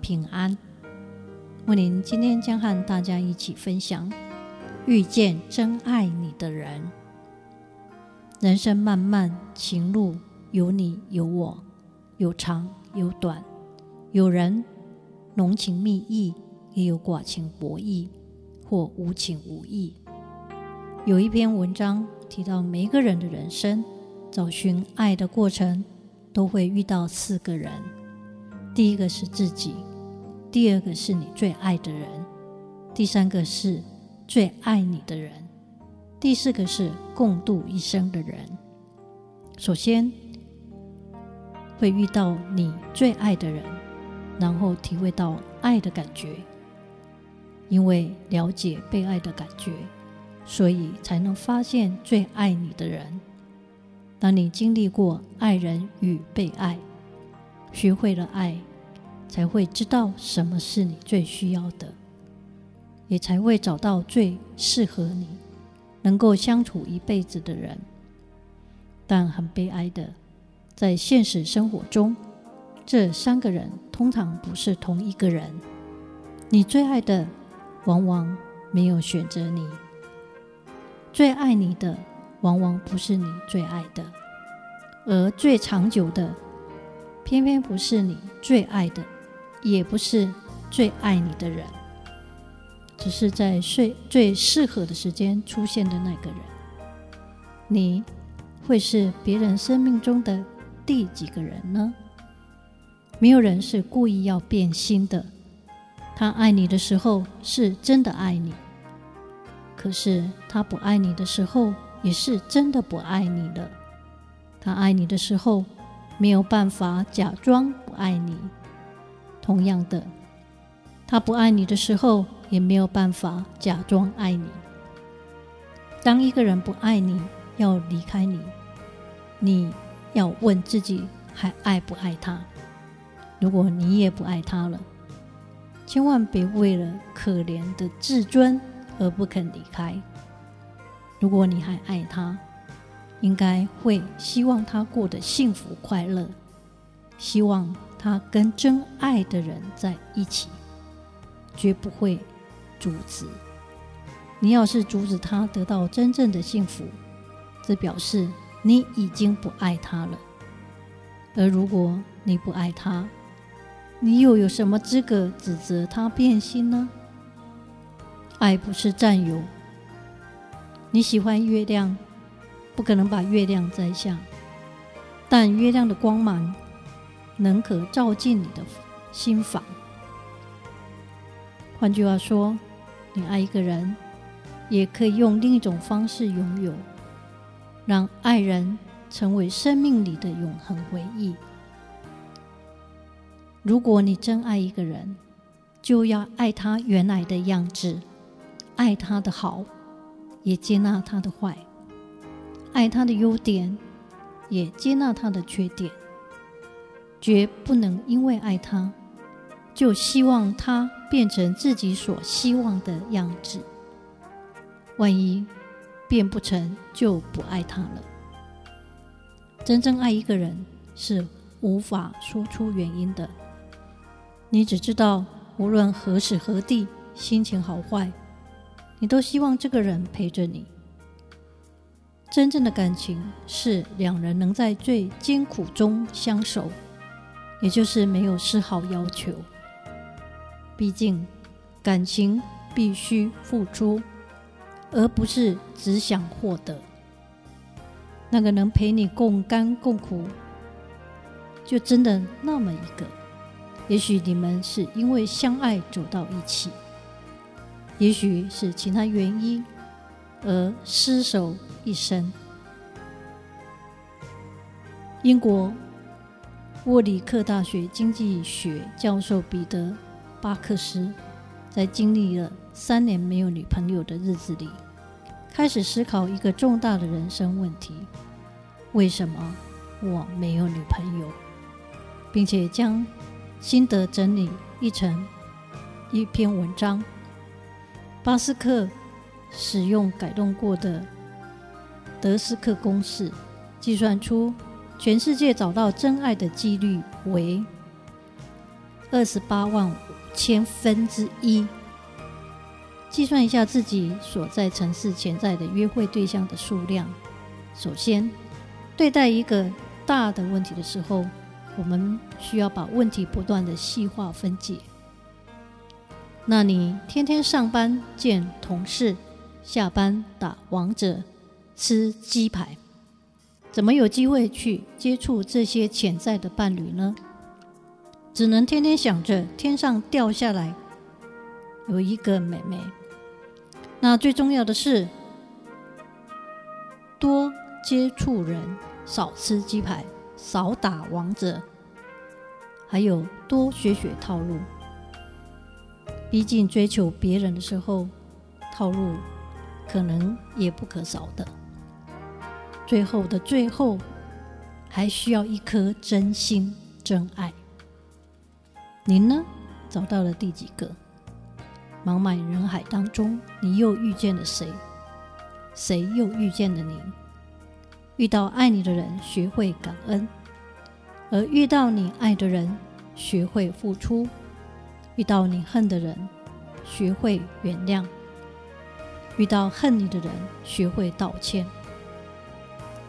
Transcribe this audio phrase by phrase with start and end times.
[0.00, 0.56] 平安。
[1.66, 4.10] 木林今天将和大家一起分享
[4.86, 6.80] 遇见真爱你的人。
[8.40, 10.16] 人生漫漫，情路
[10.50, 11.58] 有你有我，
[12.16, 13.44] 有长有短，
[14.12, 14.64] 有人
[15.34, 16.32] 浓情蜜意，
[16.72, 18.08] 也有寡情薄意，
[18.64, 19.94] 或无情无义。
[21.04, 23.84] 有一篇文章提到，每一个人的人生
[24.30, 25.84] 找寻爱的过程，
[26.32, 27.72] 都会遇到四个人。
[28.74, 29.74] 第一个是自己。
[30.50, 32.08] 第二个是你最爱的人，
[32.94, 33.82] 第三个是
[34.26, 35.30] 最爱你的人，
[36.18, 38.38] 第四个是共度一生的人。
[39.58, 40.10] 首先
[41.78, 43.62] 会遇到你最爱的人，
[44.40, 46.34] 然后体会到爱的感觉，
[47.68, 49.72] 因为了解被爱的感觉，
[50.46, 53.20] 所以才能发现最爱你的人。
[54.18, 56.78] 当你经历过爱人与被爱，
[57.70, 58.56] 学会了爱。
[59.28, 61.92] 才会知道什么是你最需要的，
[63.06, 65.28] 也才会找到最适合你、
[66.02, 67.78] 能够相处一辈子的人。
[69.06, 70.12] 但很悲哀的，
[70.74, 72.16] 在现实生活中，
[72.84, 75.50] 这三个人通常不是同一个人。
[76.50, 77.26] 你最爱的，
[77.84, 78.36] 往往
[78.72, 79.66] 没有选择你；
[81.12, 81.96] 最爱你的，
[82.40, 84.02] 往往不是你最爱的；
[85.06, 86.34] 而最长久的，
[87.24, 89.02] 偏偏不是你最爱的。
[89.62, 90.28] 也不是
[90.70, 91.64] 最爱你的人，
[92.96, 96.38] 只是在最最适合的时间出现的那个人。
[97.68, 98.02] 你
[98.66, 100.42] 会是别人生命中的
[100.86, 101.92] 第几个人呢？
[103.18, 105.24] 没有人是故意要变心的。
[106.14, 108.52] 他爱你的时候是真的爱你，
[109.76, 113.68] 可是他不爱你的时候也是真的不爱你了。
[114.60, 115.64] 他爱你的时候
[116.16, 118.36] 没有办法假装不爱你。
[119.48, 120.06] 同样的，
[121.06, 124.44] 他不爱你的时候，也没有办法假装爱你。
[126.02, 127.18] 当一个人不爱你，
[127.56, 128.38] 要离开你，
[129.38, 129.72] 你
[130.12, 132.38] 要问自己还爱不爱他？
[133.40, 134.78] 如果你也不爱他了，
[135.86, 138.60] 千万别为了可怜的自尊
[138.98, 139.98] 而不肯离开。
[141.20, 142.36] 如果你还爱他，
[143.22, 146.28] 应该会希望他过得幸福快乐，
[147.16, 147.74] 希望。
[147.98, 150.48] 他跟真爱的人在一起，
[151.56, 152.18] 绝不会
[152.78, 153.26] 阻止。
[154.40, 156.84] 你要是阻止他得到真正的幸福，
[157.64, 158.28] 这表示
[158.62, 160.18] 你已经不爱他了。
[161.34, 163.06] 而如果你不爱他，
[164.00, 166.88] 你又有什么资格指责他变心呢？
[168.38, 169.42] 爱不是占有。
[170.92, 171.96] 你喜欢月亮，
[172.76, 174.16] 不可能把月亮摘下，
[175.28, 176.54] 但月亮的光芒。
[177.38, 178.62] 能可照进你的
[179.10, 179.62] 心房。
[181.78, 182.58] 换句话说，
[183.14, 183.96] 你爱一个人，
[184.68, 186.74] 也可以用另一种方式拥有，
[187.86, 188.78] 让爱人
[189.08, 191.34] 成为生命里的永恒回忆。
[193.62, 195.16] 如果你真爱一个人，
[195.80, 198.00] 就要爱他原来的样子，
[198.76, 199.64] 爱他的好，
[200.42, 201.52] 也接纳他的坏；
[202.72, 203.78] 爱他的优点，
[204.48, 205.90] 也接纳他的缺点。
[207.20, 208.90] 绝不能因为爱他，
[209.74, 213.60] 就希望他变成自己所希望的样子。
[214.96, 215.46] 万一
[216.08, 218.02] 变不成，就不爱他了。
[219.64, 220.64] 真正爱一个人
[220.94, 221.26] 是
[221.60, 223.28] 无法说出原因的，
[224.50, 225.24] 你只知道
[225.56, 228.10] 无论何时何地，心情好坏，
[228.98, 230.64] 你都希望这个人陪着你。
[232.30, 236.70] 真正的感情是两人能在最艰苦中相守。
[237.60, 239.32] 也就是没有丝毫要求，
[240.76, 241.26] 毕竟
[241.82, 242.40] 感情
[242.74, 244.00] 必须付出，
[244.92, 246.78] 而不是只想获得。
[248.30, 250.24] 那个能陪你共甘共苦，
[251.64, 253.04] 就真的那么一个。
[253.88, 256.70] 也许你们是因为相爱走到一起，
[257.98, 259.64] 也许是其他原因
[260.44, 262.32] 而厮守一生。
[265.24, 265.72] 英国。
[266.88, 269.78] 沃里克大学经济学教授彼得·
[270.40, 271.12] 巴克斯
[271.68, 274.70] 在经历了三年没有女朋友的日子里，
[275.52, 277.94] 开始思考一个重大的人生问题：
[278.92, 279.54] 为什么
[280.00, 281.30] 我没有女朋友？
[282.32, 283.04] 并且将
[283.60, 284.48] 心得整理
[284.80, 285.26] 一成
[286.10, 287.04] 一篇文章。
[288.24, 288.88] 巴斯克
[289.50, 291.04] 使用改动过的
[292.18, 293.30] 德斯克公式，
[293.78, 294.54] 计算出
[294.98, 297.64] 全世界找到真爱的几率为
[299.10, 299.94] 二十八万五
[300.34, 301.66] 千分之一。
[303.08, 307.08] 计算一下自己所在城市潜在的约会对象的数量。
[307.74, 308.28] 首先，
[308.96, 309.70] 对待一个
[310.04, 311.24] 大的问题的时候，
[311.76, 314.76] 我们需要把问题不断的细化分解。
[316.44, 319.16] 那你天天上班见同事，
[319.62, 321.22] 下班打王者、
[321.76, 322.76] 吃鸡排，
[323.78, 327.14] 怎么有机会去接触这些潜在的伴侣呢？
[328.34, 330.74] 只能天天想着天上掉下来
[331.86, 332.76] 有一个美眉。
[334.00, 335.06] 那最重要的是，
[337.20, 337.52] 多
[337.84, 338.60] 接触人，
[339.06, 340.04] 少吃鸡排，
[340.36, 341.62] 少打王者，
[342.88, 344.56] 还有多学学套路。
[346.32, 348.08] 毕竟追求别人的时候，
[348.74, 349.14] 套路
[349.88, 351.46] 可能也不可少的。
[352.88, 353.98] 最后的最后，
[354.88, 357.52] 还需要一颗真心真爱。
[359.04, 359.44] 您呢？
[359.90, 360.90] 找到了第几个？
[362.02, 364.72] 茫茫人海当中，你又遇见了谁？
[365.74, 366.98] 谁又遇见了你？
[368.16, 370.26] 遇到爱你的人，学会感恩；
[371.30, 372.74] 而遇到你爱的人，
[373.14, 374.26] 学会付出；
[375.16, 376.16] 遇到你恨的人，
[376.86, 378.02] 学会原谅；
[379.36, 380.32] 遇到恨你的人，
[380.64, 381.66] 学会道歉；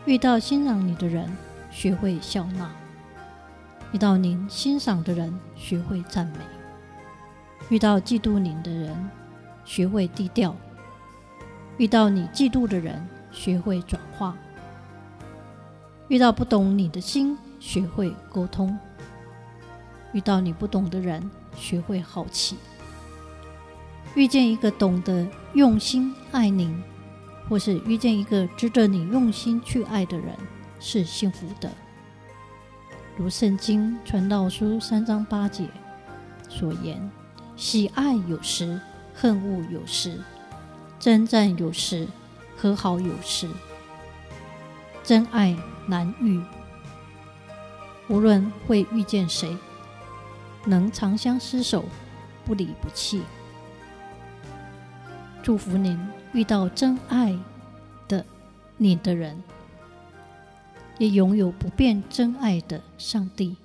[0.05, 1.29] 遇到欣赏你的人，
[1.69, 2.67] 学会笑纳；
[3.91, 6.39] 遇到您欣赏的人，学会赞美。
[7.69, 9.09] 遇到嫉妒你的人，
[9.65, 10.53] 学会低调；
[11.77, 14.33] 遇到你嫉妒的人，学会转化；
[16.07, 18.75] 遇到不懂你的心，学会沟通；
[20.13, 22.57] 遇到你不懂的人，学会好奇。
[24.15, 26.73] 遇见一个懂得用心爱你，
[27.49, 30.35] 或是遇见一个值得你用心去爱的人，
[30.79, 31.71] 是幸福的。
[33.17, 35.67] 如圣经传道书三章八节
[36.47, 37.09] 所言。
[37.57, 38.79] 喜爱有时，
[39.13, 40.11] 恨恶有时；
[40.97, 42.07] 争战有时，
[42.55, 43.49] 和好有时。
[45.03, 45.53] 真爱
[45.85, 46.41] 难遇，
[48.07, 49.57] 无论会遇见谁，
[50.63, 51.83] 能长相厮守，
[52.45, 53.23] 不离不弃。
[55.43, 55.99] 祝福您
[56.31, 57.37] 遇到真爱
[58.07, 58.25] 的
[58.77, 59.41] 你的人，
[60.99, 63.55] 也拥有不变真爱的上帝。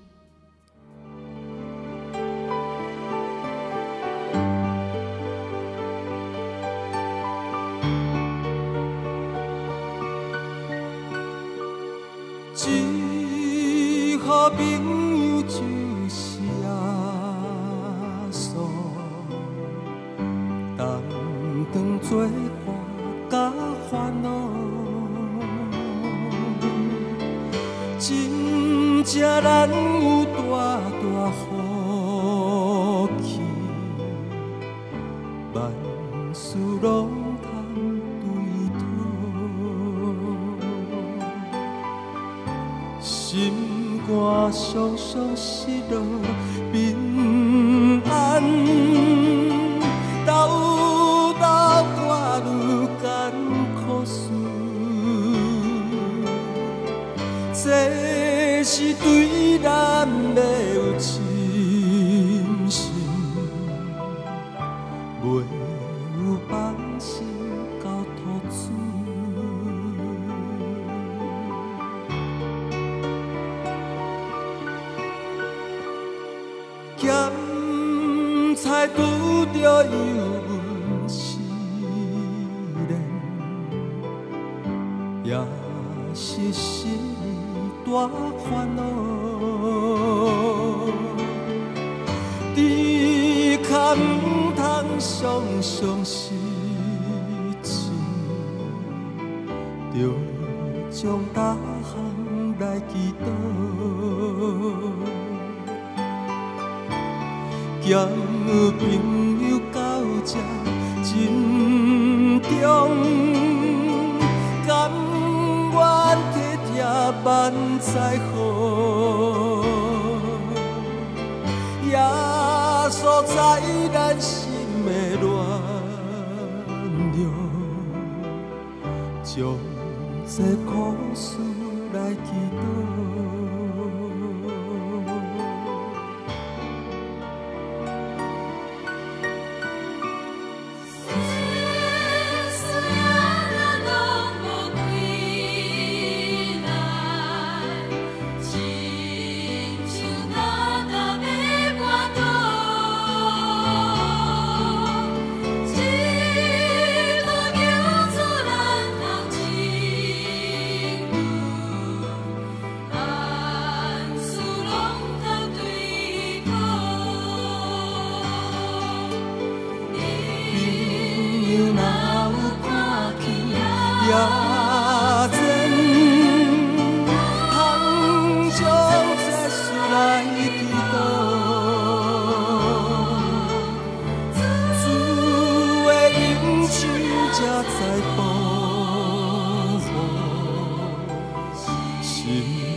[36.35, 37.49] 事拢通
[38.21, 38.27] 对
[38.77, 38.83] 渡，
[43.01, 44.13] 心肝
[44.51, 45.95] 常常失落
[46.73, 48.13] 平安。
[58.67, 60.43] 是对咱要
[60.75, 61.23] 有信
[88.09, 88.83] 烦恼，
[92.55, 93.99] 只可唔
[94.55, 94.63] 通
[94.99, 96.35] 常常失
[97.63, 97.91] 志，
[99.93, 99.97] 着
[100.91, 101.93] 将大项
[102.59, 103.27] 来祈祷，
[107.81, 107.89] 交
[108.79, 108.81] 朋
[109.49, 109.79] 友到
[110.25, 110.33] 这
[111.03, 111.11] 珍
[112.43, 113.34] 重。
[117.95, 119.63] 万载好，
[121.87, 121.97] 也
[122.91, 123.35] 所在
[123.93, 124.51] 咱心
[124.85, 125.25] 的暖
[127.15, 127.23] 融，
[129.23, 129.33] 将
[130.27, 130.73] 这苦
[131.15, 131.39] 事
[131.93, 133.34] 来祈祷。
[174.05, 174.15] 心通
[179.93, 180.25] 安
[192.27, 192.74] 宁，